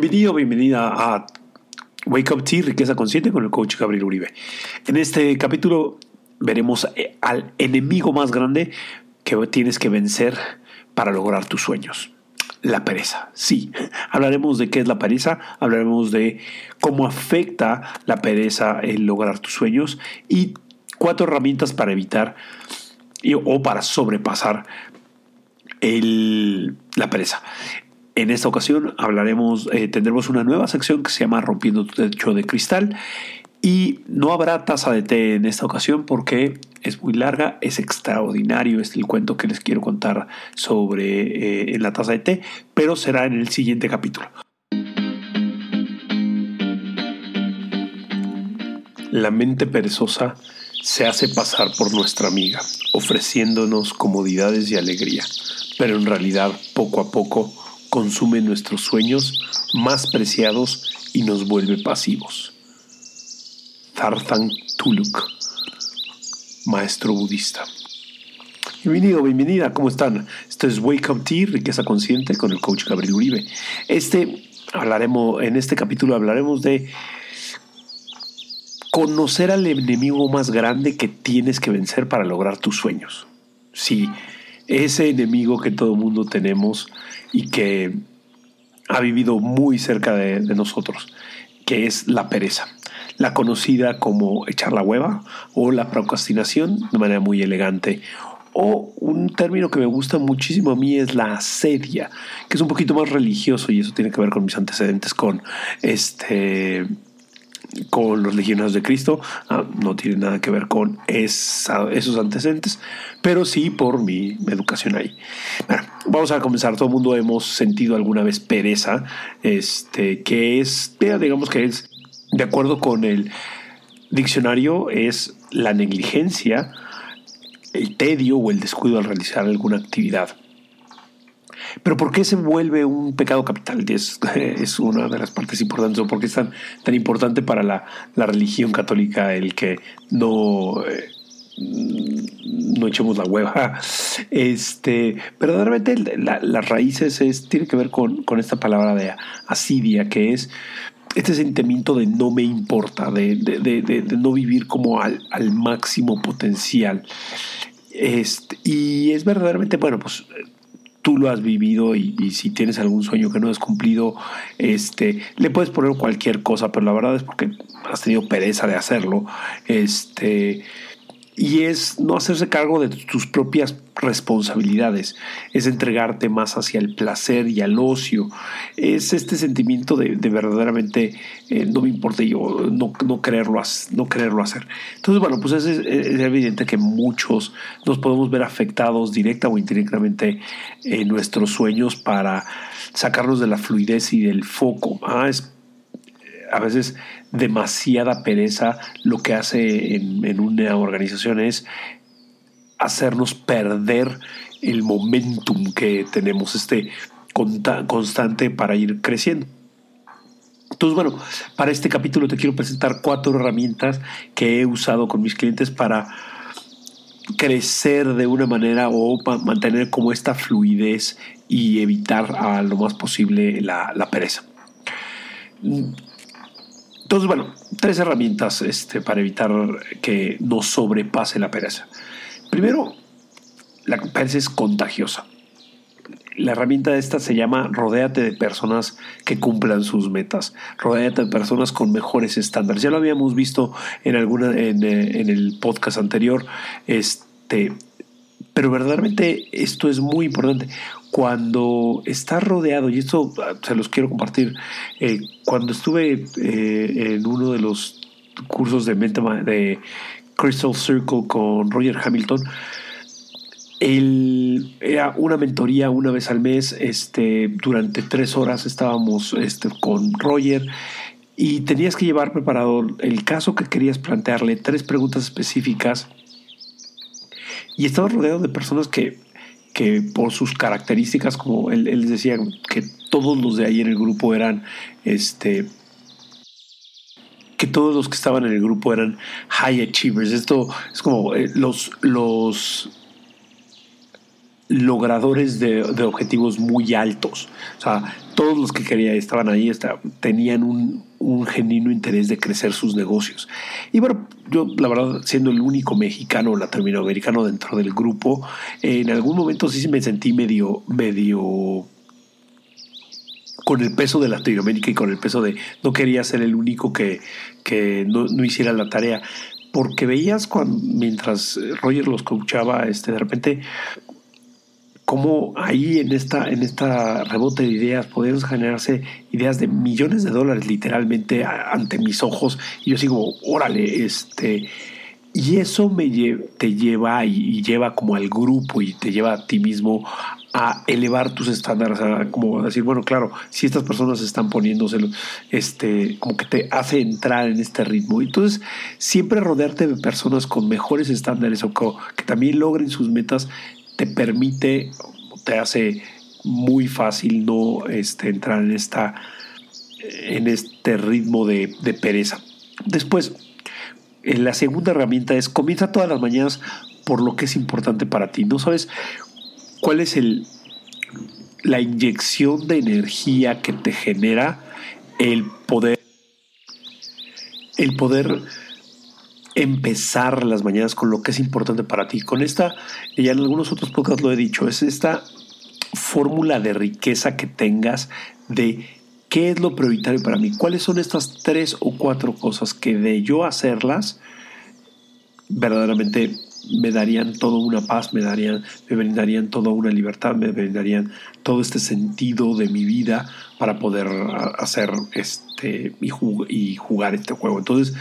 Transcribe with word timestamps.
Bienvenido, 0.00 0.32
bienvenida 0.32 0.92
a 0.94 1.26
Wake 2.06 2.32
Up 2.32 2.44
Tea, 2.44 2.62
Riqueza 2.62 2.94
Consciente 2.94 3.32
con 3.32 3.42
el 3.42 3.50
coach 3.50 3.76
Gabriel 3.76 4.04
Uribe. 4.04 4.32
En 4.86 4.96
este 4.96 5.36
capítulo 5.38 5.98
veremos 6.38 6.86
eh, 6.94 7.18
al 7.20 7.52
enemigo 7.58 8.12
más 8.12 8.30
grande 8.30 8.70
que 9.24 9.36
tienes 9.48 9.80
que 9.80 9.88
vencer 9.88 10.38
para 10.94 11.10
lograr 11.10 11.46
tus 11.46 11.62
sueños. 11.62 12.12
La 12.62 12.84
pereza. 12.84 13.30
Sí, 13.34 13.72
hablaremos 14.12 14.58
de 14.58 14.70
qué 14.70 14.78
es 14.78 14.86
la 14.86 15.00
pereza, 15.00 15.40
hablaremos 15.58 16.12
de 16.12 16.38
cómo 16.80 17.04
afecta 17.04 17.94
la 18.06 18.18
pereza 18.18 18.78
en 18.80 19.04
lograr 19.04 19.40
tus 19.40 19.54
sueños 19.54 19.98
y 20.28 20.54
cuatro 20.98 21.26
herramientas 21.26 21.72
para 21.72 21.90
evitar 21.90 22.36
o 23.44 23.62
para 23.62 23.82
sobrepasar 23.82 24.64
la 25.80 27.10
pereza. 27.10 27.42
En 28.18 28.30
esta 28.30 28.48
ocasión 28.48 28.96
hablaremos, 28.98 29.68
eh, 29.72 29.86
tendremos 29.86 30.28
una 30.28 30.42
nueva 30.42 30.66
sección 30.66 31.04
que 31.04 31.10
se 31.12 31.20
llama 31.20 31.40
Rompiendo 31.40 31.86
tu 31.86 31.94
techo 32.02 32.34
de 32.34 32.42
cristal 32.42 32.96
y 33.62 34.00
no 34.08 34.32
habrá 34.32 34.64
taza 34.64 34.90
de 34.90 35.02
té 35.02 35.36
en 35.36 35.44
esta 35.44 35.64
ocasión 35.64 36.04
porque 36.04 36.58
es 36.82 37.00
muy 37.00 37.12
larga, 37.12 37.58
es 37.60 37.78
extraordinario, 37.78 38.80
es 38.80 38.96
el 38.96 39.06
cuento 39.06 39.36
que 39.36 39.46
les 39.46 39.60
quiero 39.60 39.80
contar 39.80 40.26
sobre 40.56 41.20
eh, 41.20 41.74
en 41.76 41.80
la 41.80 41.92
taza 41.92 42.10
de 42.10 42.18
té, 42.18 42.42
pero 42.74 42.96
será 42.96 43.24
en 43.24 43.34
el 43.34 43.50
siguiente 43.50 43.88
capítulo. 43.88 44.28
La 49.12 49.30
mente 49.30 49.64
perezosa 49.68 50.34
se 50.82 51.06
hace 51.06 51.28
pasar 51.28 51.68
por 51.78 51.94
nuestra 51.94 52.26
amiga, 52.26 52.58
ofreciéndonos 52.94 53.94
comodidades 53.94 54.68
y 54.72 54.74
alegría, 54.74 55.24
pero 55.78 55.94
en 55.94 56.04
realidad 56.04 56.50
poco 56.74 57.00
a 57.00 57.12
poco 57.12 57.54
consume 57.98 58.40
nuestros 58.40 58.82
sueños 58.82 59.40
más 59.74 60.08
preciados 60.08 61.10
y 61.14 61.22
nos 61.22 61.48
vuelve 61.48 61.82
pasivos. 61.82 62.52
Tarthan 63.92 64.48
Tuluk, 64.76 65.28
maestro 66.66 67.12
budista. 67.12 67.64
Bienvenido, 68.84 69.20
bienvenida, 69.20 69.72
¿cómo 69.72 69.88
están? 69.88 70.28
Esto 70.48 70.68
es 70.68 70.78
Wake 70.78 71.10
Up 71.10 71.24
Tea, 71.24 71.46
Riqueza 71.46 71.82
Consciente 71.82 72.36
con 72.36 72.52
el 72.52 72.60
coach 72.60 72.84
Gabriel 72.84 73.14
Uribe. 73.14 73.44
Este 73.88 74.48
hablaremos, 74.72 75.42
en 75.42 75.56
este 75.56 75.74
capítulo 75.74 76.14
hablaremos 76.14 76.62
de 76.62 76.88
conocer 78.92 79.50
al 79.50 79.66
enemigo 79.66 80.28
más 80.28 80.52
grande 80.52 80.96
que 80.96 81.08
tienes 81.08 81.58
que 81.58 81.72
vencer 81.72 82.06
para 82.06 82.24
lograr 82.24 82.58
tus 82.58 82.76
sueños. 82.76 83.26
Sí, 83.72 84.08
ese 84.68 85.08
enemigo 85.08 85.58
que 85.58 85.70
todo 85.70 85.96
mundo 85.96 86.24
tenemos 86.24 86.88
y 87.32 87.48
que 87.48 87.94
ha 88.88 89.00
vivido 89.00 89.40
muy 89.40 89.78
cerca 89.78 90.14
de, 90.14 90.40
nosotros, 90.40 91.12
que 91.66 91.86
es 91.86 92.06
la 92.06 92.28
pereza, 92.28 92.68
la 93.16 93.34
conocida 93.34 93.98
como 93.98 94.46
echar 94.46 94.72
la 94.72 94.82
hueva 94.82 95.22
o 95.54 95.72
la 95.72 95.90
procrastinación 95.90 96.88
de 96.92 96.98
manera 96.98 97.20
muy 97.20 97.42
elegante. 97.42 98.02
O 98.52 98.92
un 98.96 99.28
término 99.28 99.70
que 99.70 99.78
me 99.78 99.86
gusta 99.86 100.18
muchísimo 100.18 100.72
a 100.72 100.76
mí 100.76 100.96
es 100.96 101.14
la 101.14 101.34
asedia, 101.34 102.10
que 102.48 102.56
es 102.56 102.60
un 102.60 102.68
poquito 102.68 102.94
más 102.94 103.10
religioso 103.10 103.70
y 103.72 103.80
eso 103.80 103.92
tiene 103.92 104.10
que 104.10 104.20
ver 104.20 104.30
con 104.30 104.44
mis 104.44 104.56
antecedentes 104.56 105.14
con 105.14 105.42
este 105.82 106.86
con 107.90 108.22
los 108.22 108.34
legionarios 108.34 108.72
de 108.72 108.82
Cristo, 108.82 109.20
ah, 109.48 109.64
no 109.82 109.94
tiene 109.94 110.16
nada 110.16 110.40
que 110.40 110.50
ver 110.50 110.68
con 110.68 110.98
esos 111.06 112.18
antecedentes, 112.18 112.80
pero 113.22 113.44
sí 113.44 113.70
por 113.70 114.02
mi, 114.02 114.38
educación 114.48 114.96
ahí. 114.96 115.16
Bueno, 115.66 115.82
vamos 116.06 116.30
a 116.30 116.40
comenzar. 116.40 116.76
Todo 116.76 116.88
el 116.88 116.94
mundo 116.94 117.16
hemos 117.16 117.44
sentido 117.44 117.96
alguna 117.96 118.22
vez 118.22 118.40
pereza, 118.40 119.04
este, 119.42 120.22
que 120.22 120.60
es, 120.60 120.96
digamos 120.98 121.50
que 121.50 121.64
es, 121.64 121.90
de 122.32 122.44
acuerdo 122.44 122.78
con 122.78 123.04
el 123.04 123.30
diccionario, 124.10 124.90
es 124.90 125.36
la 125.50 125.74
negligencia, 125.74 126.72
el 127.72 127.96
tedio 127.96 128.38
o 128.38 128.50
el 128.50 128.60
descuido 128.60 128.98
al 128.98 129.04
realizar 129.04 129.44
alguna 129.44 129.76
actividad. 129.76 130.36
Pero 131.82 131.96
¿por 131.96 132.12
qué 132.12 132.24
se 132.24 132.36
vuelve 132.36 132.84
un 132.84 133.14
pecado 133.14 133.44
capital? 133.44 133.84
Es, 133.88 134.18
es 134.34 134.78
una 134.78 135.08
de 135.08 135.18
las 135.18 135.30
partes 135.30 135.60
importantes, 135.60 135.98
o 135.98 136.06
por 136.06 136.20
qué 136.20 136.26
es 136.26 136.34
tan, 136.34 136.50
tan 136.84 136.94
importante 136.94 137.42
para 137.42 137.62
la, 137.62 137.84
la, 138.14 138.26
religión 138.26 138.72
católica 138.72 139.34
el 139.34 139.54
que 139.54 139.78
no... 140.10 140.84
Eh, 140.86 141.10
no 141.60 142.86
echemos 142.86 143.18
la 143.18 143.24
hueva. 143.24 143.80
Este, 144.30 145.16
verdaderamente 145.40 145.94
las 146.16 146.68
raíces 146.68 147.20
es, 147.20 147.48
tiene 147.48 147.66
que 147.66 147.76
ver 147.76 147.90
con, 147.90 148.22
con, 148.24 148.38
esta 148.38 148.56
palabra 148.56 148.94
de 148.94 149.12
asidia, 149.46 150.08
que 150.08 150.32
es 150.32 150.50
este 151.14 151.34
sentimiento 151.34 151.94
de 151.94 152.06
no 152.06 152.30
me 152.30 152.42
importa, 152.42 153.10
de, 153.10 153.36
de, 153.36 153.58
de, 153.58 153.82
de 153.82 154.16
no 154.16 154.32
vivir 154.32 154.66
como 154.66 155.00
al, 155.00 155.20
al 155.30 155.52
máximo 155.52 156.20
potencial. 156.20 157.04
Este, 157.92 158.58
y 158.64 159.12
es 159.12 159.24
verdaderamente, 159.24 159.76
bueno, 159.76 159.98
pues 159.98 160.24
tú 161.08 161.16
lo 161.16 161.30
has 161.30 161.40
vivido 161.40 161.94
y, 161.94 162.32
si 162.32 162.50
tienes 162.50 162.78
algún 162.78 163.02
sueño 163.02 163.30
que 163.30 163.40
no 163.40 163.48
has 163.48 163.58
cumplido, 163.58 164.14
este, 164.58 165.22
le 165.38 165.48
puedes 165.48 165.70
poner 165.70 165.96
cualquier 165.96 166.42
cosa, 166.42 166.70
pero 166.70 166.84
la 166.84 166.92
verdad 166.92 167.16
es 167.16 167.22
porque 167.22 167.50
has 167.90 168.02
tenido 168.02 168.28
pereza 168.28 168.66
de 168.66 168.74
hacerlo. 168.74 169.24
Este, 169.66 170.64
y 171.34 171.62
es 171.62 171.98
no 171.98 172.14
hacerse 172.14 172.50
cargo 172.50 172.78
de 172.78 172.90
tus 172.90 173.26
propias 173.26 173.72
responsabilidades, 174.00 175.16
es 175.52 175.66
entregarte 175.66 176.28
más 176.28 176.56
hacia 176.56 176.80
el 176.80 176.94
placer 176.94 177.48
y 177.48 177.60
al 177.60 177.78
ocio, 177.78 178.28
es 178.76 179.12
este 179.12 179.36
sentimiento 179.36 179.96
de, 179.96 180.16
verdaderamente 180.28 181.14
eh, 181.50 181.66
no 181.66 181.82
me 181.82 181.88
importa 181.88 182.22
yo 182.22 182.68
no, 182.70 182.92
no, 183.04 183.20
quererlo, 183.20 183.62
no 183.92 184.42
hacer. 184.42 184.66
Entonces, 184.96 185.20
bueno, 185.20 185.38
pues 185.40 185.64
es, 185.64 185.66
evidente 185.66 186.66
que 186.66 186.76
muchos 186.76 187.52
nos 187.86 187.98
podemos 187.98 188.30
ver 188.30 188.42
afectados 188.42 189.12
directa 189.12 189.48
o 189.48 189.58
indirectamente 189.58 190.40
en 190.84 191.08
nuestros 191.08 191.50
sueños 191.50 191.96
para 191.96 192.44
sacarnos 192.92 193.40
de 193.40 193.46
la 193.46 193.58
fluidez 193.58 194.12
y 194.12 194.22
del 194.22 194.44
foco. 194.44 195.00
Ah, 195.02 195.28
es 195.28 195.54
a 196.50 196.60
veces 196.60 196.96
demasiada 197.32 198.22
pereza 198.22 198.78
lo 199.04 199.18
que 199.18 199.34
hace 199.34 199.96
en, 199.96 200.40
una 200.40 200.76
organización 200.76 201.40
es 201.40 201.66
hacernos 202.78 203.34
perder 203.34 204.18
el 204.62 204.82
momentum 204.82 205.72
que 205.72 206.06
tenemos, 206.10 206.54
este 206.54 206.90
constante 207.32 208.50
para 208.50 208.74
ir 208.74 209.00
creciendo. 209.00 209.46
Entonces, 210.70 210.94
bueno, 210.94 211.18
para 211.56 211.70
este 211.70 211.88
capítulo 211.88 212.28
te 212.28 212.36
quiero 212.36 212.54
presentar 212.54 213.00
cuatro 213.02 213.34
herramientas 213.38 214.00
que 214.34 214.60
he 214.60 214.66
usado 214.66 215.08
con 215.08 215.22
mis 215.22 215.34
clientes 215.34 215.70
para 215.70 216.08
crecer 217.36 218.14
de 218.14 218.26
una 218.26 218.46
manera 218.46 218.88
o 218.90 219.18
mantener 219.44 219.90
como 219.90 220.12
esta 220.12 220.34
fluidez 220.34 221.18
y 221.46 221.80
evitar 221.80 222.36
a 222.36 222.62
lo 222.62 222.76
más 222.76 222.94
posible 222.94 223.60
la, 223.60 224.08
pereza. 224.10 224.44
Entonces, 225.62 227.26
bueno, 227.26 227.54
tres 227.80 227.98
herramientas 227.98 228.62
este, 228.62 229.00
para 229.00 229.20
evitar 229.20 229.50
que 230.00 230.36
nos 230.40 230.66
sobrepase 230.66 231.38
la 231.38 231.50
pereza. 231.50 231.88
Primero, 232.50 232.94
la 233.84 233.98
pereza 233.98 234.38
es 234.38 234.48
contagiosa. 234.48 235.26
La 236.36 236.52
herramienta 236.52 236.92
de 236.92 236.98
esta 236.98 237.18
se 237.18 237.34
llama 237.34 237.68
rodéate 237.72 238.22
de 238.22 238.32
personas 238.32 238.96
que 239.24 239.40
cumplan 239.40 239.82
sus 239.82 240.08
metas. 240.08 240.54
Rodéate 240.78 241.24
de 241.24 241.30
personas 241.30 241.72
con 241.72 241.90
mejores 241.90 242.38
estándares. 242.38 242.82
Ya 242.82 242.90
lo 242.90 242.96
habíamos 242.98 243.34
visto 243.34 243.74
en 244.04 244.14
alguna 244.14 244.56
en, 244.56 244.84
eh, 244.84 245.20
el 245.20 245.58
podcast 245.60 245.98
anterior. 245.98 246.46
Este, 246.86 247.72
pero 248.54 248.70
verdaderamente 248.70 249.48
esto 249.52 249.88
es 249.88 249.98
muy 250.00 250.26
importante 250.26 250.68
cuando 251.10 252.02
estás 252.04 252.42
rodeado, 252.42 252.88
y 252.90 252.98
esto 252.98 253.32
ah, 253.42 253.54
se 253.62 253.74
los 253.74 253.88
quiero 253.88 254.08
compartir, 254.08 254.54
eh, 255.00 255.20
cuando 255.44 255.72
estuve 255.72 256.24
eh, 256.42 257.14
en 257.14 257.26
uno 257.26 257.52
de 257.52 257.58
los 257.58 258.00
cursos 258.46 258.84
de, 258.86 258.94
de 258.94 259.78
Crystal 260.38 260.74
Circle 260.74 261.26
con 261.26 261.70
Roger 261.70 261.98
Hamilton, 262.02 262.40
era 263.80 265.14
una 265.16 265.36
mentoría 265.36 265.90
una 265.90 266.10
vez 266.10 266.30
al 266.30 266.40
mes, 266.40 266.72
este, 266.78 267.48
durante 267.48 268.02
tres 268.02 268.36
horas 268.36 268.64
estábamos 268.66 269.34
este, 269.34 269.68
con 269.80 270.12
Roger 270.14 270.66
y 271.36 271.60
tenías 271.60 271.96
que 271.96 272.06
llevar 272.06 272.32
preparado 272.32 272.86
el 272.98 273.24
caso 273.24 273.54
que 273.54 273.64
querías 273.64 273.98
plantearle, 273.98 274.56
tres 274.56 274.82
preguntas 274.82 275.24
específicas 275.24 276.08
y 277.76 277.86
estabas 277.86 278.12
rodeado 278.12 278.40
de 278.40 278.48
personas 278.48 278.88
que, 278.88 279.18
que 279.74 280.02
por 280.02 280.32
sus 280.32 280.54
características, 280.54 281.36
como 281.36 281.70
él, 281.70 281.86
él 281.86 282.08
decía, 282.08 282.36
que 282.68 282.82
todos 283.10 283.38
los 283.38 283.56
de 283.56 283.66
ahí 283.66 283.80
en 283.80 283.88
el 283.88 283.94
grupo 283.96 284.34
eran 284.34 284.64
este, 285.04 285.66
que 287.58 287.66
todos 287.66 287.94
los 287.94 288.08
que 288.08 288.14
estaban 288.14 288.46
en 288.46 288.52
el 288.52 288.62
grupo 288.62 288.92
eran 288.94 289.18
high 289.48 289.82
achievers. 289.82 290.32
Esto 290.32 290.68
es 290.92 291.02
como 291.02 291.34
eh, 291.34 291.50
los, 291.54 291.90
los 292.00 292.88
logradores 294.68 295.58
de, 295.58 295.82
objetivos 295.82 296.60
muy 296.60 296.94
altos. 296.94 297.48
O 297.78 297.80
sea, 297.80 298.14
todos 298.36 298.56
los 298.56 298.72
que 298.72 298.84
quería 298.84 299.12
estaban 299.12 299.48
ahí, 299.48 299.72
tenían 300.20 300.62
un, 300.62 301.04
un, 301.18 301.46
genuino 301.46 301.90
interés 301.90 302.28
de 302.28 302.38
crecer 302.38 302.72
sus 302.72 302.94
negocios. 302.94 303.48
Y 303.92 303.98
bueno, 303.98 304.28
yo 304.48 304.68
la 304.78 304.86
verdad, 304.86 305.22
siendo 305.24 305.50
el 305.50 305.60
único 305.60 305.96
mexicano 305.96 306.54
latinoamericano 306.54 307.44
dentro 307.44 307.76
del 307.76 307.92
grupo, 307.92 308.46
en 308.82 309.10
algún 309.10 309.36
momento 309.36 309.68
sí 309.68 309.88
me 309.88 310.00
sentí 310.00 310.32
medio, 310.32 310.84
medio 310.86 311.86
con 313.68 313.82
el 313.82 313.94
peso 313.94 314.18
de 314.18 314.30
Latinoamérica 314.30 314.90
y 314.90 314.94
con 314.94 315.10
el 315.10 315.18
peso 315.18 315.42
de 315.42 315.56
no 315.84 315.92
quería 315.92 316.24
ser 316.24 316.40
el 316.40 316.54
único 316.54 316.90
que, 316.90 317.20
que 317.64 318.06
no, 318.08 318.24
hiciera 318.42 318.72
la 318.72 318.88
tarea. 318.88 319.20
Porque 319.74 320.06
veías 320.06 320.46
cuando, 320.46 320.80
mientras 320.82 321.60
Roger 321.82 322.08
los 322.08 322.22
coachaba, 322.22 322.84
este, 322.84 323.12
de 323.12 323.18
repente, 323.18 323.60
cómo 325.04 325.52
ahí 325.58 325.98
en 325.98 326.12
esta, 326.12 326.48
en 326.48 326.62
esta 326.62 327.24
rebote 327.24 327.64
de 327.64 327.68
ideas 327.68 328.06
podían 328.06 328.40
generarse 328.40 329.02
ideas 329.32 329.60
de 329.60 329.68
millones 329.68 330.24
de 330.24 330.30
dólares 330.30 330.66
literalmente 330.66 331.44
ante 331.44 331.98
mis 331.98 332.22
ojos. 332.22 332.58
Y 332.86 332.92
yo 332.92 332.96
sigo, 332.96 333.34
órale, 333.44 334.02
este. 334.02 334.66
Y 335.34 335.58
eso 335.58 335.90
me 335.90 336.08
te 336.56 336.72
lleva 336.72 337.22
y, 337.26 337.62
lleva 337.62 337.94
como 337.94 338.14
al 338.14 338.30
grupo 338.30 338.80
y 338.80 338.94
te 338.94 339.12
lleva 339.12 339.34
a 339.34 339.46
ti 339.46 339.58
mismo 339.58 340.08
a 340.52 340.82
elevar 340.86 341.34
tus 341.34 341.48
estándares, 341.48 342.00
a 342.00 342.30
como 342.30 342.62
decir, 342.62 342.82
bueno, 342.82 343.02
claro, 343.02 343.30
si 343.50 343.66
estas 343.66 343.82
personas 343.82 344.20
están 344.20 344.48
poniéndose, 344.48 344.98
este, 345.50 346.16
como 346.18 346.36
que 346.36 346.46
te 346.46 346.68
hace 346.70 347.00
entrar 347.00 347.48
en 347.48 347.60
este 347.60 347.84
ritmo. 347.84 348.22
Entonces, 348.22 348.60
siempre 348.96 349.40
rodearte 349.40 349.86
de 349.86 349.96
personas 349.96 350.46
con 350.46 350.68
mejores 350.68 351.10
estándares 351.10 351.62
o 351.64 351.72
que, 351.72 352.22
también 352.24 352.58
logren 352.58 352.88
sus 352.88 353.10
metas, 353.10 353.48
te 353.96 354.06
permite, 354.06 354.90
te 355.44 355.58
hace 355.58 356.02
muy 356.44 356.88
fácil 356.88 357.44
no 357.44 357.86
este, 357.86 358.28
entrar 358.28 358.62
en, 358.62 358.72
esta, 358.72 359.14
en 360.00 360.46
este 360.48 360.96
ritmo 360.96 361.46
de, 361.46 361.74
de 361.82 361.94
pereza. 361.94 362.40
Después, 362.86 363.32
la 364.22 364.54
segunda 364.54 364.92
herramienta 364.92 365.34
es 365.34 365.48
comienza 365.48 365.92
todas 365.92 366.08
las 366.08 366.20
mañanas 366.20 366.60
por 367.04 367.22
lo 367.22 367.36
que 367.36 367.46
es 367.46 367.56
importante 367.56 368.06
para 368.06 368.32
ti. 368.32 368.44
No 368.44 368.58
sabes 368.58 368.88
cuál 369.80 370.00
es 370.00 370.16
el, 370.16 370.46
la 371.62 371.80
inyección 371.80 372.66
de 372.66 372.78
energía 372.78 373.62
que 373.62 373.72
te 373.72 373.92
genera 373.92 374.60
el 375.18 375.44
poder, 375.66 376.00
el 377.76 377.96
poder 377.96 378.42
empezar 379.54 380.44
las 380.44 380.62
mañanas 380.62 380.94
con 380.94 381.10
lo 381.10 381.22
que 381.22 381.32
es 381.32 381.40
importante 381.40 381.82
para 381.82 382.06
ti. 382.06 382.20
Con 382.20 382.42
esta, 382.42 382.74
ya 383.16 383.32
en 383.32 383.38
algunos 383.38 383.72
otros 383.72 383.90
podcasts 383.90 384.22
lo 384.22 384.32
he 384.32 384.36
dicho, 384.36 384.68
es 384.68 384.82
esta 384.82 385.24
fórmula 385.94 386.60
de 386.60 386.74
riqueza 386.74 387.36
que 387.36 387.46
tengas 387.46 388.08
de 388.48 388.86
qué 389.28 389.50
es 389.50 389.60
lo 389.60 389.74
prioritario 389.74 390.22
para 390.22 390.38
mí, 390.38 390.52
cuáles 390.56 390.82
son 390.82 390.98
estas 390.98 391.42
tres 391.42 391.76
o 391.80 391.96
cuatro 391.96 392.34
cosas 392.34 392.72
que 392.72 392.96
de 392.96 393.22
yo 393.22 393.44
hacerlas, 393.44 394.20
verdaderamente 395.48 396.36
me 396.80 396.90
darían 396.90 397.32
toda 397.38 397.58
una 397.58 397.80
paz, 397.80 398.12
me 398.12 398.20
darían, 398.20 398.64
me 398.88 398.96
brindarían 398.96 399.48
toda 399.48 399.70
una 399.70 399.90
libertad, 399.90 400.34
me 400.34 400.48
brindarían 400.48 401.12
todo 401.42 401.60
este 401.60 401.78
sentido 401.78 402.56
de 402.56 402.68
mi 402.68 402.84
vida 402.84 403.28
para 403.58 403.78
poder 403.78 404.08
hacer 404.58 404.90
este 405.12 405.92
y, 406.00 406.10
y 406.48 406.76
jugar 406.76 407.14
este 407.14 407.34
juego. 407.34 407.58
Entonces, 407.58 407.94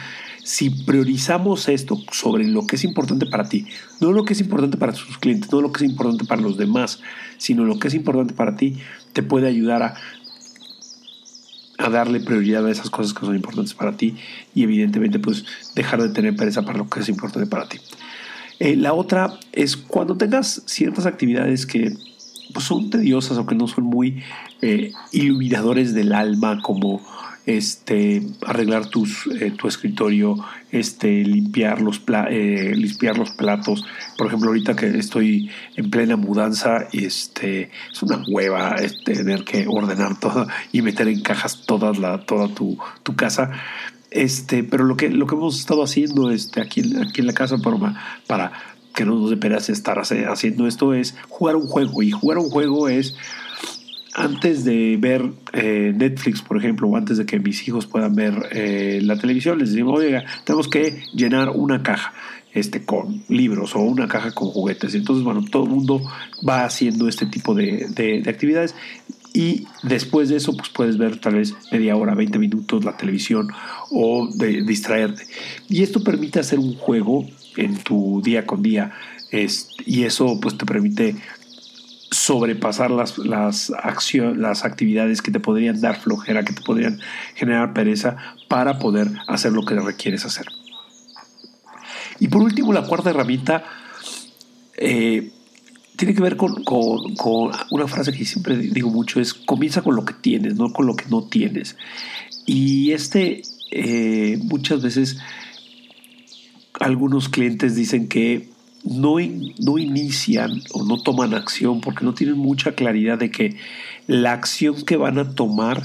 si 0.44 0.70
priorizamos 0.70 1.68
esto 1.68 2.02
sobre 2.12 2.48
lo 2.48 2.66
que 2.68 2.78
es 2.78 2.84
importante 2.84 3.26
para 3.26 3.50
ti, 3.50 3.66
no 4.00 4.12
lo 4.12 4.24
que 4.24 4.34
es 4.34 4.40
importante 4.40 4.78
para 4.78 4.94
tus 4.94 5.18
clientes, 5.18 5.52
no 5.52 5.62
lo 5.62 5.72
que 5.72 5.84
es 5.84 5.90
importante 5.90 6.26
para 6.26 6.42
los 6.42 6.58
demás, 6.58 7.02
sino 7.38 7.66
lo 7.66 7.80
que 7.80 7.90
es 7.90 7.94
importante 7.94 8.34
para 8.34 8.56
ti, 8.56 8.78
te 9.14 9.24
puede 9.24 9.48
ayudar 9.48 9.84
a 9.84 9.96
a 11.78 11.90
darle 11.90 12.20
prioridad 12.20 12.66
a 12.66 12.72
esas 12.72 12.90
cosas 12.90 13.14
que 13.14 13.26
son 13.26 13.36
importantes 13.36 13.74
para 13.74 13.96
ti 13.96 14.16
y 14.56 14.64
evidentemente 14.64 15.20
pues 15.20 15.46
dejar 15.76 16.02
de 16.02 16.10
tener 16.10 16.36
pereza 16.36 16.64
para 16.64 16.78
lo 16.78 16.90
que 16.90 17.02
es 17.02 17.10
importante 17.10 17.48
para 17.48 17.70
ti. 17.70 17.78
Eh, 18.60 18.76
la 18.76 18.94
otra 18.94 19.40
es 19.52 19.78
cuando 19.78 20.18
tengas 20.18 20.64
ciertas 20.66 21.06
actividades 21.06 21.66
que 21.66 21.94
pues, 22.54 22.66
son 22.66 22.90
tediosas 22.90 23.38
o 23.38 23.46
que 23.46 23.56
no 23.56 23.68
son 23.68 23.86
muy 23.86 24.24
eh, 24.62 24.92
iluminadores 25.12 25.94
del 25.94 26.14
alma 26.14 26.62
como 26.62 27.02
este, 27.48 28.24
arreglar 28.46 28.88
tus, 28.88 29.26
eh, 29.40 29.52
tu 29.52 29.70
escritorio, 29.70 30.36
este, 30.72 31.24
limpiar, 31.24 31.82
los 31.82 32.02
eh, 32.30 32.74
limpiar 32.76 33.18
los 33.18 33.32
platos. 33.32 33.86
Por 34.18 34.28
ejemplo, 34.28 34.50
ahorita 34.50 34.76
que 34.76 34.88
estoy 34.98 35.50
en 35.78 35.90
plena 35.90 36.18
mudanza, 36.18 36.88
este, 36.92 37.72
es 37.92 38.04
una 38.04 38.22
hueva 38.28 38.76
tener 39.06 39.46
que 39.46 39.66
ordenar 39.66 40.20
todo 40.20 40.46
y 40.74 40.82
meter 40.82 41.08
en 41.08 41.22
cajas 41.22 41.66
toda, 41.66 41.94
la, 41.94 42.20
toda 42.26 42.50
tu, 42.50 42.78
tu 43.04 43.16
casa. 43.16 43.50
Este, 44.12 44.64
pero 44.64 44.86
lo 44.86 44.96
que, 44.96 45.10
lo 45.10 45.28
que 45.28 45.36
hemos 45.36 45.60
estado 45.60 45.84
haciendo 45.84 46.32
este, 46.32 46.62
aquí, 46.62 46.82
aquí 46.98 47.22
en 47.22 47.28
la 47.28 47.34
casa 47.34 47.58
para, 47.58 48.22
para 48.26 48.54
que 48.94 49.06
no 49.06 49.16
nos 49.16 49.40
dé 49.40 49.58
estar 49.72 50.00
haciendo 50.00 50.68
esto 50.68 50.94
es 50.94 51.16
jugar 51.30 51.56
un 51.56 51.68
juego. 51.68 52.02
Y 52.02 52.12
jugar 52.12 52.40
un 52.40 52.50
juego 52.50 52.88
es 52.88 53.16
antes 54.16 54.64
de 54.64 54.98
ver 55.00 55.24
eh, 55.54 55.94
Netflix, 55.96 56.42
por 56.42 56.58
ejemplo, 56.58 56.88
o 56.88 56.98
antes 56.98 57.18
de 57.20 57.26
que 57.26 57.40
mis 57.40 57.68
hijos 57.68 57.86
puedan 57.86 58.16
ver 58.16 58.50
eh, 58.52 59.00
la 59.04 59.18
televisión, 59.18 59.60
les 59.60 59.74
digo, 59.74 59.94
oiga, 59.94 60.26
tenemos 60.44 60.68
que 60.68 61.04
llenar 61.14 61.52
una 61.52 61.84
caja 61.84 62.14
este, 62.54 62.84
con 62.84 63.24
libros 63.30 63.76
o 63.76 63.80
una 63.82 64.08
caja 64.08 64.32
con 64.32 64.50
juguetes. 64.50 64.96
Entonces, 64.96 65.24
bueno, 65.24 65.46
todo 65.52 65.66
el 65.66 65.70
mundo 65.70 66.02
va 66.48 66.66
haciendo 66.66 67.08
este 67.08 67.28
tipo 67.28 67.54
de, 67.54 68.24
actividades 68.28 68.74
y 69.34 69.68
después 69.84 70.30
de 70.30 70.38
eso, 70.38 70.56
pues 70.56 70.70
puedes 70.70 70.98
ver 70.98 71.20
tal 71.20 71.36
vez 71.36 71.54
media 71.72 71.96
hora, 71.96 72.16
20 72.16 72.40
minutos 72.40 72.84
la 72.84 72.98
televisión 72.98 73.50
o 73.92 74.30
distraerte. 74.36 75.28
Y 75.70 75.84
esto 75.84 76.04
permite 76.04 76.40
hacer 76.40 76.60
un 76.60 76.76
juego 76.76 77.26
en 77.56 77.78
tu 77.78 78.22
día 78.24 78.46
con 78.46 78.62
día 78.62 78.94
y 79.86 80.04
eso 80.04 80.40
pues 80.40 80.58
te 80.58 80.66
permite 80.66 81.16
sobrepasar 82.10 82.90
las, 82.90 83.18
las, 83.18 83.72
las 84.36 84.66
actividades 84.66 85.22
que 85.22 85.32
te 85.32 85.40
podrían 85.40 85.82
dar 85.82 86.00
flojera, 86.00 86.44
que 86.44 86.54
te 86.54 86.62
podrían 86.62 87.00
generar 87.36 87.74
pereza 87.74 88.16
para 88.48 88.80
poder 88.80 89.10
hacer 89.28 89.52
lo 89.52 89.66
que 89.66 89.76
requieres 89.76 90.26
hacer. 90.26 90.46
Y 92.20 92.30
por 92.30 92.42
último, 92.42 92.74
la 92.74 92.84
cuarta 92.84 93.10
herramienta 93.10 93.66
eh, 94.78 95.32
tiene 95.98 96.14
que 96.14 96.22
ver 96.22 96.38
con, 96.38 96.64
una 97.72 97.88
frase 97.88 98.14
que 98.14 98.24
siempre 98.24 98.56
digo 98.56 98.90
mucho, 98.90 99.20
es 99.20 99.34
comienza 99.34 99.82
con 99.82 99.96
lo 99.96 100.06
que 100.06 100.14
tienes, 100.14 100.56
no 100.56 100.72
con 100.72 100.86
lo 100.86 100.96
que 100.96 101.06
no 101.10 101.24
tienes. 101.24 101.76
Y 102.46 102.92
este 102.92 103.42
eh, 103.72 104.40
muchas 104.44 104.82
veces 104.82 105.18
algunos 106.80 107.28
clientes 107.28 107.76
dicen 107.76 108.08
que 108.08 108.50
no, 108.84 109.16
no 109.60 109.78
inician 109.78 110.62
o 110.72 110.84
no 110.84 111.02
toman 111.02 111.34
acción 111.34 111.82
porque 111.82 112.06
no 112.06 112.14
tienen 112.14 112.38
mucha 112.38 112.74
claridad 112.74 113.18
de 113.18 113.32
que 113.32 113.58
la 114.06 114.32
acción 114.32 114.86
que 114.86 114.96
van 114.96 115.18
a 115.18 115.32
tomar 115.32 115.84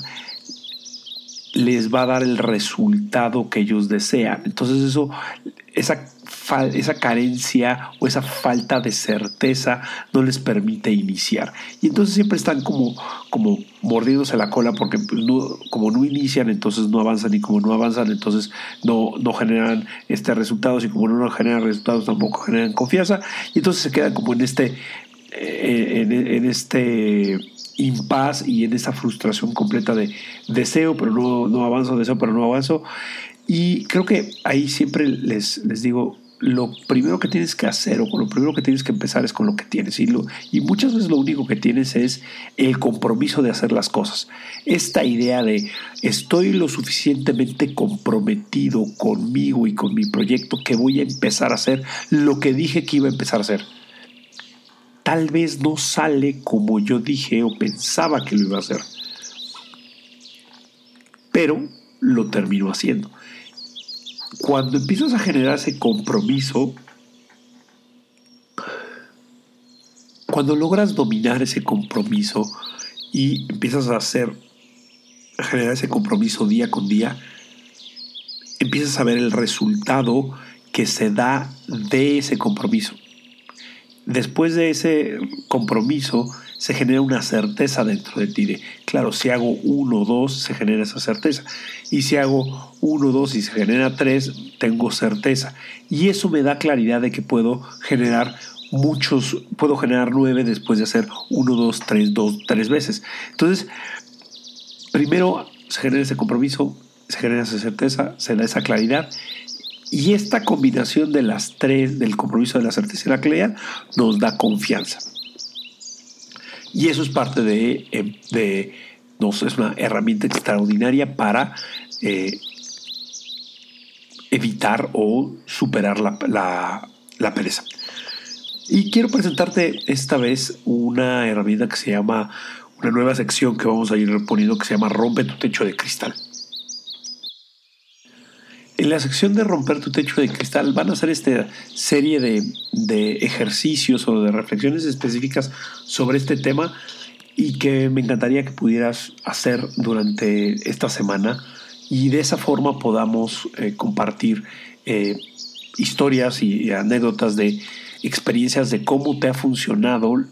les 1.54 1.92
va 1.92 2.02
a 2.02 2.06
dar 2.06 2.22
el 2.22 2.38
resultado 2.38 3.50
que 3.50 3.60
ellos 3.60 3.88
desean. 3.88 4.42
Entonces 4.44 4.82
eso, 4.82 5.10
esa, 5.74 6.11
esa 6.74 6.94
carencia 6.94 7.90
o 7.98 8.06
esa 8.06 8.22
falta 8.22 8.80
de 8.80 8.92
certeza 8.92 9.82
no 10.12 10.22
les 10.22 10.38
permite 10.38 10.90
iniciar. 10.90 11.52
Y 11.80 11.88
entonces 11.88 12.14
siempre 12.14 12.36
están 12.36 12.62
como, 12.62 12.94
como 13.30 13.58
mordiéndose 13.80 14.36
la 14.36 14.50
cola 14.50 14.72
porque 14.72 14.98
pues, 14.98 15.22
como 15.70 15.90
no 15.90 16.04
inician, 16.04 16.50
entonces 16.50 16.88
no 16.88 17.00
avanzan 17.00 17.32
y 17.34 17.40
como 17.40 17.60
no 17.60 17.72
avanzan, 17.72 18.10
entonces 18.10 18.50
no, 18.84 19.12
no 19.20 19.32
generan 19.32 19.86
este 20.08 20.34
resultados 20.34 20.84
y 20.84 20.88
como 20.88 21.08
no 21.08 21.30
generan 21.30 21.62
resultados 21.62 22.04
tampoco 22.04 22.40
generan 22.42 22.72
confianza 22.72 23.20
y 23.54 23.58
entonces 23.58 23.82
se 23.82 23.90
quedan 23.90 24.14
como 24.14 24.32
en 24.32 24.40
este, 24.42 24.74
eh, 25.32 26.06
en 26.08 26.44
este 26.44 27.38
impas 27.76 28.46
y 28.46 28.64
en 28.64 28.72
esa 28.72 28.92
frustración 28.92 29.52
completa 29.52 29.94
de 29.94 30.14
deseo, 30.48 30.96
pero 30.96 31.10
no, 31.10 31.48
no 31.48 31.64
avanzo, 31.64 31.96
deseo, 31.96 32.18
pero 32.18 32.32
no 32.32 32.44
avanzo. 32.44 32.82
Y 33.46 33.84
creo 33.84 34.04
que 34.04 34.30
ahí 34.44 34.68
siempre 34.68 35.08
les, 35.08 35.58
les 35.58 35.82
digo, 35.82 36.16
lo 36.42 36.72
primero 36.88 37.20
que 37.20 37.28
tienes 37.28 37.54
que 37.54 37.68
hacer 37.68 38.00
o 38.00 38.08
con 38.08 38.18
lo 38.18 38.28
primero 38.28 38.52
que 38.52 38.62
tienes 38.62 38.82
que 38.82 38.90
empezar 38.90 39.24
es 39.24 39.32
con 39.32 39.46
lo 39.46 39.54
que 39.54 39.64
tienes. 39.64 40.00
Y, 40.00 40.06
lo, 40.08 40.26
y 40.50 40.60
muchas 40.60 40.92
veces 40.92 41.08
lo 41.08 41.16
único 41.16 41.46
que 41.46 41.54
tienes 41.54 41.94
es 41.94 42.20
el 42.56 42.80
compromiso 42.80 43.42
de 43.42 43.50
hacer 43.50 43.70
las 43.70 43.88
cosas. 43.88 44.26
Esta 44.66 45.04
idea 45.04 45.44
de 45.44 45.70
estoy 46.02 46.52
lo 46.52 46.68
suficientemente 46.68 47.76
comprometido 47.76 48.84
conmigo 48.98 49.68
y 49.68 49.76
con 49.76 49.94
mi 49.94 50.10
proyecto 50.10 50.58
que 50.64 50.74
voy 50.74 50.98
a 50.98 51.04
empezar 51.04 51.52
a 51.52 51.54
hacer 51.54 51.84
lo 52.10 52.40
que 52.40 52.52
dije 52.52 52.84
que 52.84 52.96
iba 52.96 53.06
a 53.06 53.12
empezar 53.12 53.38
a 53.38 53.42
hacer. 53.42 53.64
Tal 55.04 55.30
vez 55.30 55.60
no 55.60 55.76
sale 55.76 56.40
como 56.42 56.80
yo 56.80 56.98
dije 56.98 57.44
o 57.44 57.56
pensaba 57.56 58.24
que 58.24 58.34
lo 58.34 58.48
iba 58.48 58.56
a 58.56 58.60
hacer. 58.60 58.80
Pero 61.30 61.68
lo 62.00 62.30
termino 62.30 62.68
haciendo 62.68 63.12
cuando 64.40 64.78
empiezas 64.78 65.12
a 65.12 65.18
generar 65.18 65.56
ese 65.56 65.78
compromiso, 65.78 66.74
cuando 70.26 70.56
logras 70.56 70.94
dominar 70.94 71.42
ese 71.42 71.62
compromiso 71.62 72.42
y 73.12 73.50
empiezas 73.52 73.88
a 73.88 73.96
hacer, 73.96 74.34
generar 75.38 75.74
ese 75.74 75.88
compromiso 75.88 76.46
día 76.46 76.70
con 76.70 76.88
día, 76.88 77.18
empiezas 78.58 78.98
a 78.98 79.04
ver 79.04 79.18
el 79.18 79.32
resultado 79.32 80.32
que 80.72 80.86
se 80.86 81.10
da 81.10 81.52
de 81.68 82.18
ese 82.18 82.38
compromiso. 82.38 82.94
Después 84.06 84.54
de 84.54 84.70
ese 84.70 85.18
compromiso, 85.48 86.30
se 86.62 86.74
genera 86.74 87.00
una 87.00 87.22
certeza 87.22 87.82
dentro 87.82 88.20
de 88.20 88.28
ti 88.28 88.62
claro, 88.84 89.10
si 89.10 89.30
hago 89.30 89.50
uno 89.50 90.02
o 90.02 90.04
dos, 90.04 90.42
se 90.42 90.54
genera 90.54 90.84
esa 90.84 91.00
certeza. 91.00 91.42
Y 91.90 92.02
si 92.02 92.18
hago 92.18 92.72
uno 92.80 93.08
o 93.08 93.10
dos 93.10 93.34
y 93.34 93.42
se 93.42 93.50
genera 93.50 93.96
tres, 93.96 94.30
tengo 94.60 94.92
certeza. 94.92 95.56
Y 95.90 96.08
eso 96.08 96.28
me 96.28 96.44
da 96.44 96.58
claridad 96.58 97.00
de 97.00 97.10
que 97.10 97.20
puedo 97.20 97.62
generar 97.80 98.36
muchos, 98.70 99.38
puedo 99.56 99.76
generar 99.76 100.12
nueve 100.12 100.44
después 100.44 100.78
de 100.78 100.84
hacer 100.84 101.08
uno, 101.30 101.56
dos, 101.56 101.80
tres, 101.80 102.14
dos, 102.14 102.38
tres 102.46 102.68
veces. 102.68 103.02
Entonces, 103.32 103.66
primero 104.92 105.48
se 105.66 105.80
genera 105.80 106.02
ese 106.02 106.16
compromiso, 106.16 106.76
se 107.08 107.18
genera 107.18 107.42
esa 107.42 107.58
certeza, 107.58 108.14
se 108.18 108.36
da 108.36 108.44
esa 108.44 108.62
claridad. 108.62 109.10
Y 109.90 110.12
esta 110.12 110.44
combinación 110.44 111.10
de 111.10 111.22
las 111.22 111.56
tres, 111.58 111.98
del 111.98 112.16
compromiso 112.16 112.58
de 112.58 112.64
la 112.64 112.70
certeza 112.70 113.02
y 113.06 113.10
la 113.10 113.20
claridad, 113.20 113.56
nos 113.96 114.20
da 114.20 114.36
confianza. 114.36 115.00
Y 116.72 116.88
eso 116.88 117.02
es 117.02 117.08
parte 117.08 117.42
de, 117.42 117.86
eh, 117.92 118.20
de 118.30 118.74
no 119.18 119.30
es 119.30 119.58
una 119.58 119.74
herramienta 119.76 120.26
extraordinaria 120.26 121.16
para 121.16 121.54
eh, 122.00 122.40
evitar 124.30 124.90
o 124.92 125.36
superar 125.46 126.00
la, 126.00 126.88
la, 127.18 127.34
pereza. 127.34 127.62
Y 128.68 128.90
quiero 128.90 129.08
presentarte 129.08 129.78
esta 129.86 130.16
vez 130.16 130.58
una 130.64 131.28
herramienta 131.28 131.68
que 131.68 131.76
se 131.76 131.92
llama, 131.92 132.30
una 132.78 132.90
nueva 132.90 133.14
sección 133.14 133.56
que 133.56 133.68
vamos 133.68 133.92
a 133.92 133.96
ir 133.96 134.24
poniendo 134.26 134.58
que 134.58 134.64
se 134.64 134.74
llama 134.74 134.88
Rompe 134.88 135.24
tu 135.24 135.36
techo 135.36 135.64
de 135.64 135.76
cristal. 135.76 136.14
En 138.82 138.90
la 138.90 138.98
sección 138.98 139.32
de 139.34 139.44
romper 139.44 139.78
tu 139.78 139.92
techo 139.92 140.20
de 140.20 140.28
cristal 140.28 140.72
van 140.72 140.90
a 140.90 140.94
hacer 140.94 141.08
esta 141.08 141.46
serie 141.72 142.18
de, 142.18 143.12
ejercicios 143.18 144.08
o 144.08 144.24
de 144.24 144.32
reflexiones 144.32 144.86
específicas 144.86 145.52
sobre 145.84 146.18
este 146.18 146.36
tema 146.36 146.74
y 147.36 147.60
que 147.60 147.90
me 147.90 148.00
encantaría 148.00 148.44
que 148.44 148.50
pudieras 148.50 149.12
hacer 149.22 149.68
durante 149.76 150.68
esta 150.68 150.88
semana 150.88 151.44
y 151.90 152.08
de 152.08 152.18
esa 152.18 152.36
forma 152.36 152.80
podamos 152.80 153.48
eh, 153.56 153.74
compartir 153.76 154.42
eh, 154.84 155.16
historias 155.78 156.42
y 156.42 156.72
anécdotas 156.72 157.36
de 157.36 157.60
experiencias 158.02 158.70
de 158.70 158.82
cómo 158.82 159.16
te 159.20 159.28
ha 159.28 159.34
funcionado 159.34 160.24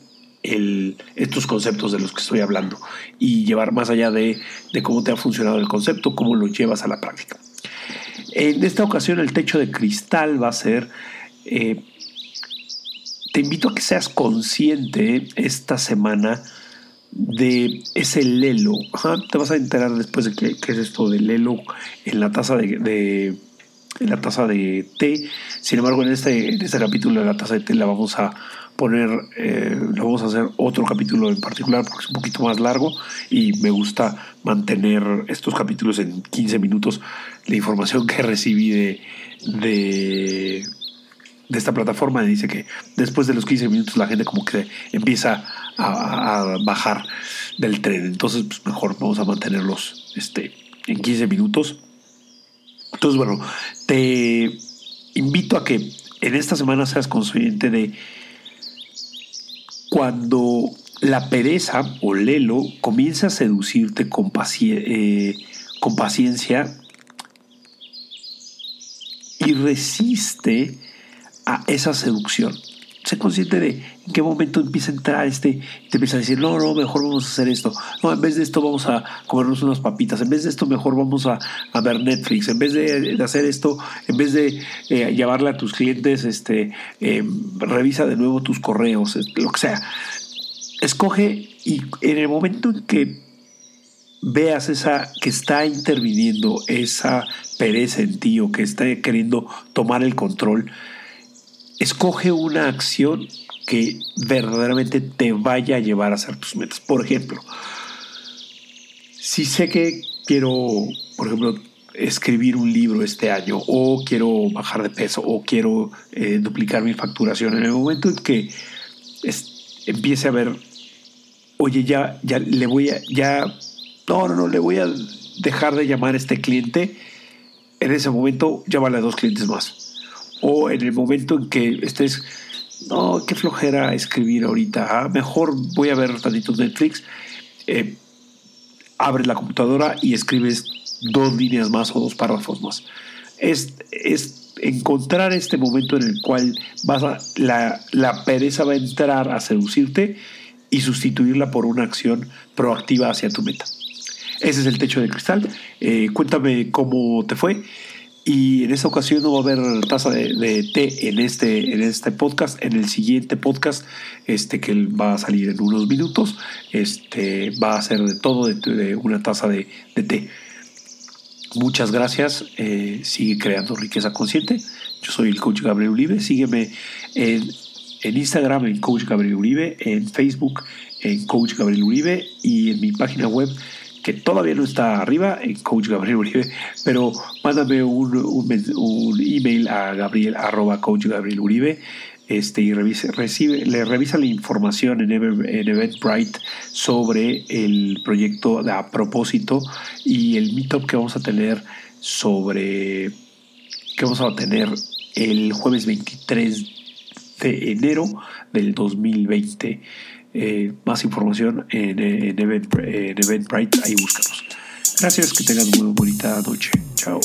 estos 0.42 1.46
conceptos 1.46 1.92
de 1.92 2.00
los 2.00 2.12
que 2.12 2.20
estoy 2.20 2.40
hablando 2.40 2.80
y 3.20 3.44
llevar 3.44 3.70
más 3.70 3.90
allá 3.90 4.10
de, 4.10 4.40
de 4.72 4.82
cómo 4.82 5.04
te 5.04 5.12
ha 5.12 5.16
funcionado 5.16 5.60
el 5.60 5.68
concepto, 5.68 6.16
cómo 6.16 6.34
lo 6.34 6.48
llevas 6.48 6.82
a 6.82 6.88
la 6.88 7.00
práctica. 7.00 7.38
En 8.32 8.62
esta 8.64 8.84
ocasión 8.84 9.18
el 9.18 9.32
techo 9.32 9.58
de 9.58 9.70
cristal 9.70 10.42
va 10.42 10.48
a 10.48 10.52
ser... 10.52 10.88
Eh, 11.44 11.84
te 13.32 13.40
invito 13.40 13.68
a 13.68 13.74
que 13.74 13.82
seas 13.82 14.08
consciente 14.08 15.28
esta 15.36 15.78
semana 15.78 16.42
de 17.12 17.82
ese 17.94 18.22
lelo. 18.24 18.72
te 19.30 19.38
vas 19.38 19.50
a 19.50 19.56
enterar 19.56 19.92
después 19.92 20.26
de 20.26 20.34
qué, 20.34 20.72
es 20.72 20.78
esto 20.78 21.08
del 21.08 21.26
lelo 21.26 21.56
en 22.04 22.20
la 22.20 22.30
taza 22.32 22.56
de, 22.56 23.36
en 24.00 24.10
la 24.10 24.20
taza 24.20 24.46
de 24.46 24.88
té. 24.98 25.28
Sin 25.60 25.78
embargo, 25.78 26.02
en 26.02 26.10
este, 26.10 26.54
en 26.54 26.62
este 26.62 26.78
capítulo 26.78 27.20
de 27.20 27.26
la 27.26 27.36
taza 27.36 27.54
de 27.54 27.60
té 27.60 27.74
la 27.74 27.86
vamos 27.86 28.18
a 28.18 28.34
poner, 28.80 29.10
eh, 29.36 29.76
vamos 29.78 30.22
a 30.22 30.26
hacer 30.28 30.48
otro 30.56 30.86
capítulo 30.86 31.28
en 31.28 31.38
particular 31.38 31.84
porque 31.84 32.04
es 32.04 32.08
un 32.08 32.14
poquito 32.14 32.44
más 32.44 32.58
largo 32.58 32.90
y 33.28 33.52
me 33.60 33.68
gusta 33.68 34.16
mantener 34.42 35.02
estos 35.28 35.54
capítulos 35.54 35.98
en 35.98 36.22
15 36.22 36.58
minutos. 36.58 36.98
La 37.46 37.56
información 37.56 38.06
que 38.06 38.22
recibí 38.22 38.70
de, 38.70 39.00
de, 39.60 40.64
esta 41.50 41.74
plataforma 41.74 42.22
dice 42.22 42.48
que 42.48 42.64
después 42.96 43.26
de 43.26 43.34
los 43.34 43.44
15 43.44 43.68
minutos 43.68 43.98
la 43.98 44.06
gente 44.06 44.24
como 44.24 44.46
que 44.46 44.66
empieza 44.92 45.44
a, 45.76 46.56
bajar 46.64 47.04
del 47.58 47.82
tren. 47.82 48.06
Entonces, 48.06 48.44
pues 48.44 48.64
mejor 48.64 48.96
vamos 48.98 49.18
a 49.18 49.26
mantenerlos 49.26 50.14
este, 50.16 50.54
en 50.86 51.02
15 51.02 51.26
minutos. 51.26 51.80
Entonces, 52.94 53.18
bueno, 53.18 53.44
te 53.86 54.58
invito 55.12 55.58
a 55.58 55.64
que 55.64 55.92
en 56.22 56.34
esta 56.34 56.56
semana 56.56 56.86
seas 56.86 57.08
consciente 57.08 57.68
de 57.68 57.92
cuando 59.90 60.70
la 61.00 61.28
pereza 61.28 61.82
o 62.00 62.14
lelo 62.14 62.62
comienza 62.80 63.26
a 63.26 63.30
seducirte 63.30 64.08
con, 64.08 64.32
eh, 64.62 65.34
con 65.80 65.96
paciencia 65.96 66.74
y 69.40 69.52
resiste 69.52 70.78
a 71.44 71.64
esa 71.66 71.92
seducción. 71.92 72.54
Sé 73.02 73.16
consciente 73.16 73.58
de 73.58 73.68
en 74.06 74.12
qué 74.12 74.22
momento 74.22 74.60
empieza 74.60 74.90
a 74.90 74.94
entrar 74.94 75.26
este, 75.26 75.60
te 75.90 75.96
empieza 75.96 76.16
a 76.16 76.20
decir, 76.20 76.38
no, 76.38 76.58
no, 76.58 76.74
mejor 76.74 77.02
vamos 77.02 77.24
a 77.24 77.28
hacer 77.28 77.48
esto. 77.48 77.72
No, 78.02 78.12
en 78.12 78.20
vez 78.20 78.36
de 78.36 78.42
esto 78.42 78.60
vamos 78.60 78.86
a 78.86 79.04
comernos 79.26 79.62
unas 79.62 79.80
papitas. 79.80 80.20
En 80.20 80.28
vez 80.28 80.44
de 80.44 80.50
esto, 80.50 80.66
mejor 80.66 80.96
vamos 80.96 81.26
a, 81.26 81.38
ver 81.82 82.00
Netflix. 82.00 82.48
En 82.48 82.58
vez 82.58 82.72
de, 82.74 83.16
hacer 83.22 83.44
esto, 83.46 83.78
en 84.06 84.16
vez 84.16 84.32
de 84.32 84.62
eh, 84.90 85.14
llevarle 85.14 85.48
a 85.50 85.56
tus 85.56 85.72
clientes, 85.72 86.24
este, 86.24 86.72
em, 87.00 87.58
revisa 87.58 88.06
de 88.06 88.16
nuevo 88.16 88.42
tus 88.42 88.60
correos, 88.60 89.18
lo 89.36 89.50
que 89.50 89.60
sea. 89.60 89.80
Escoge 90.80 91.48
y 91.64 91.82
en 92.00 92.18
el 92.18 92.28
momento 92.28 92.70
en 92.70 92.82
que 92.82 93.30
veas 94.22 94.68
esa 94.68 95.10
que 95.20 95.30
está 95.30 95.64
interviniendo 95.66 96.62
esa 96.66 97.24
pereza 97.58 98.02
en 98.02 98.18
ti 98.18 98.40
o 98.40 98.52
que 98.52 98.62
está 98.62 98.84
queriendo 99.00 99.46
tomar 99.72 100.02
el 100.02 100.14
control, 100.14 100.70
escoge 101.80 102.30
una 102.30 102.68
acción 102.68 103.26
que 103.66 103.98
verdaderamente 104.16 105.00
te 105.00 105.32
vaya 105.32 105.76
a 105.76 105.80
llevar 105.80 106.12
a 106.12 106.16
hacer 106.16 106.36
tus 106.36 106.54
metas. 106.54 106.78
Por 106.78 107.04
ejemplo, 107.04 107.40
si 109.18 109.44
sé 109.44 109.68
que 109.68 110.02
quiero, 110.26 110.50
por 111.16 111.26
ejemplo, 111.26 111.58
escribir 111.94 112.56
un 112.56 112.72
libro 112.72 113.02
este 113.02 113.30
año 113.30 113.58
o 113.66 114.04
quiero 114.04 114.50
bajar 114.50 114.82
de 114.82 114.90
peso 114.90 115.22
o 115.22 115.42
quiero 115.42 115.90
eh, 116.12 116.38
duplicar 116.40 116.82
mi 116.82 116.94
facturación, 116.94 117.56
en 117.56 117.64
el 117.64 117.72
momento 117.72 118.08
en 118.08 118.16
que 118.16 118.50
empiece 119.86 120.28
a 120.28 120.32
ver, 120.32 120.54
oye, 121.56 121.84
ya, 121.84 122.20
ya 122.22 122.38
le 122.38 122.66
voy 122.66 122.90
a, 122.90 123.00
ya, 123.08 123.46
no, 124.06 124.28
no, 124.28 124.36
no, 124.36 124.48
le 124.48 124.58
voy 124.58 124.78
a 124.78 124.88
dejar 125.38 125.74
de 125.74 125.86
llamar 125.86 126.14
a 126.14 126.18
este 126.18 126.40
cliente, 126.40 126.96
en 127.80 127.92
ese 127.92 128.10
momento 128.10 128.64
llámale 128.66 128.98
a 128.98 129.00
dos 129.00 129.16
clientes 129.16 129.46
más 129.46 129.89
o 130.40 130.70
en 130.70 130.82
el 130.82 130.92
momento 130.92 131.36
en 131.36 131.48
que 131.48 131.80
estés, 131.82 132.22
no, 132.88 133.24
qué 133.26 133.34
flojera 133.34 133.94
escribir 133.94 134.44
ahorita, 134.44 134.88
ah, 134.90 135.08
mejor 135.08 135.54
voy 135.74 135.90
a 135.90 135.94
ver 135.94 136.20
tantito 136.20 136.52
Netflix, 136.52 137.02
eh, 137.66 137.94
abres 138.98 139.26
la 139.26 139.34
computadora 139.34 139.96
y 140.00 140.14
escribes 140.14 140.64
dos 141.12 141.34
líneas 141.34 141.70
más 141.70 141.94
o 141.94 142.00
dos 142.00 142.14
párrafos 142.14 142.60
más. 142.62 142.84
Es, 143.38 143.74
es 143.90 144.52
encontrar 144.60 145.32
este 145.32 145.56
momento 145.56 145.96
en 145.96 146.02
el 146.02 146.20
cual 146.22 146.58
vas 146.84 147.02
a, 147.02 147.18
la, 147.36 147.80
la 147.92 148.24
pereza 148.24 148.64
va 148.64 148.72
a 148.72 148.76
entrar 148.76 149.30
a 149.30 149.40
seducirte 149.40 150.16
y 150.70 150.80
sustituirla 150.80 151.50
por 151.50 151.66
una 151.66 151.82
acción 151.82 152.28
proactiva 152.54 153.10
hacia 153.10 153.30
tu 153.30 153.42
meta. 153.42 153.64
Ese 154.40 154.60
es 154.60 154.66
el 154.66 154.78
techo 154.78 155.00
de 155.00 155.08
cristal. 155.08 155.48
Eh, 155.80 156.08
cuéntame 156.12 156.70
cómo 156.70 157.24
te 157.26 157.36
fue. 157.36 157.62
Y 158.24 158.64
en 158.64 158.72
esta 158.72 158.88
ocasión 158.88 159.22
no 159.22 159.32
va 159.32 159.38
a 159.38 159.42
haber 159.42 159.80
taza 159.86 160.10
de, 160.10 160.70
té 160.74 161.08
en 161.08 161.18
este, 161.18 161.72
en 161.72 161.82
este 161.82 162.12
podcast. 162.12 162.62
En 162.62 162.74
el 162.74 162.88
siguiente 162.88 163.36
podcast, 163.36 163.84
este 164.26 164.60
que 164.60 164.74
va 164.86 165.14
a 165.14 165.18
salir 165.18 165.48
en 165.48 165.60
unos 165.60 165.86
minutos, 165.88 166.36
este 166.70 167.50
va 167.62 167.76
a 167.76 167.82
ser 167.82 168.00
de 168.00 168.18
todo 168.20 168.46
de, 168.46 168.96
una 168.96 169.22
taza 169.22 169.48
de, 169.48 169.66
té. 169.94 170.28
Muchas 171.54 171.92
gracias. 171.92 172.44
Eh, 172.58 173.00
sigue 173.04 173.38
creando 173.38 173.74
riqueza 173.74 174.12
consciente. 174.12 174.58
Yo 175.02 175.12
soy 175.12 175.30
el 175.30 175.40
coach 175.40 175.62
Gabriel 175.62 175.90
Uribe. 175.90 176.20
Sígueme 176.20 176.70
en, 177.14 177.50
en 178.02 178.16
Instagram 178.16 178.66
en 178.66 178.80
coach 178.80 179.04
Gabriel 179.04 179.34
Uribe, 179.34 179.76
en 179.80 180.06
Facebook 180.08 180.62
en 181.02 181.26
coach 181.26 181.54
Gabriel 181.54 181.82
Uribe 181.82 182.26
y 182.42 182.70
en 182.70 182.80
mi 182.80 182.92
página 182.92 183.28
web 183.28 183.48
que 184.02 184.12
todavía 184.12 184.54
no 184.54 184.64
está 184.64 185.00
arriba 185.00 185.38
en 185.42 185.54
Coach 185.56 185.88
Gabriel 185.88 186.16
Uribe, 186.16 186.50
pero 186.84 187.12
mándame 187.44 187.82
un, 187.82 188.16
un, 188.16 189.20
email 189.20 189.68
a 189.68 189.94
gabriel 189.94 190.36
coach 190.80 191.06
Gabriel 191.06 191.40
Uribe 191.40 191.80
este, 192.28 192.62
y 192.62 192.72
recibe, 192.72 193.66
le 193.66 193.84
revisa 193.84 194.16
la 194.16 194.26
información 194.26 195.00
en, 195.00 195.10
en 195.10 195.68
Eventbrite 195.68 196.38
sobre 196.70 197.44
el 197.48 198.02
proyecto 198.04 198.62
de, 198.62 198.70
a 198.70 198.90
propósito 198.90 199.60
y 200.04 200.36
el 200.36 200.54
meetup 200.54 200.86
que 200.86 200.96
vamos 200.96 201.16
a 201.16 201.20
tener 201.20 201.62
sobre 201.98 203.10
que 203.96 204.04
vamos 204.04 204.20
a 204.20 204.34
tener 204.34 204.68
el 205.16 205.52
jueves 205.52 205.86
23 205.86 206.66
de 207.40 207.72
enero 207.72 208.04
del 208.52 208.74
2020. 208.74 209.80
Eh, 210.32 210.72
más 210.84 211.04
información 211.04 211.66
en, 211.70 211.98
en, 211.98 212.38
Event, 212.38 212.72
en 212.78 213.18
Eventbrite, 213.18 213.80
ahí 213.84 213.94
búscanos. 213.96 214.44
Gracias, 215.00 215.32
que 215.32 215.44
tengan 215.44 215.68
muy 215.70 215.92
bonita 215.92 216.40
noche. 216.42 216.70
Chao. 216.94 217.20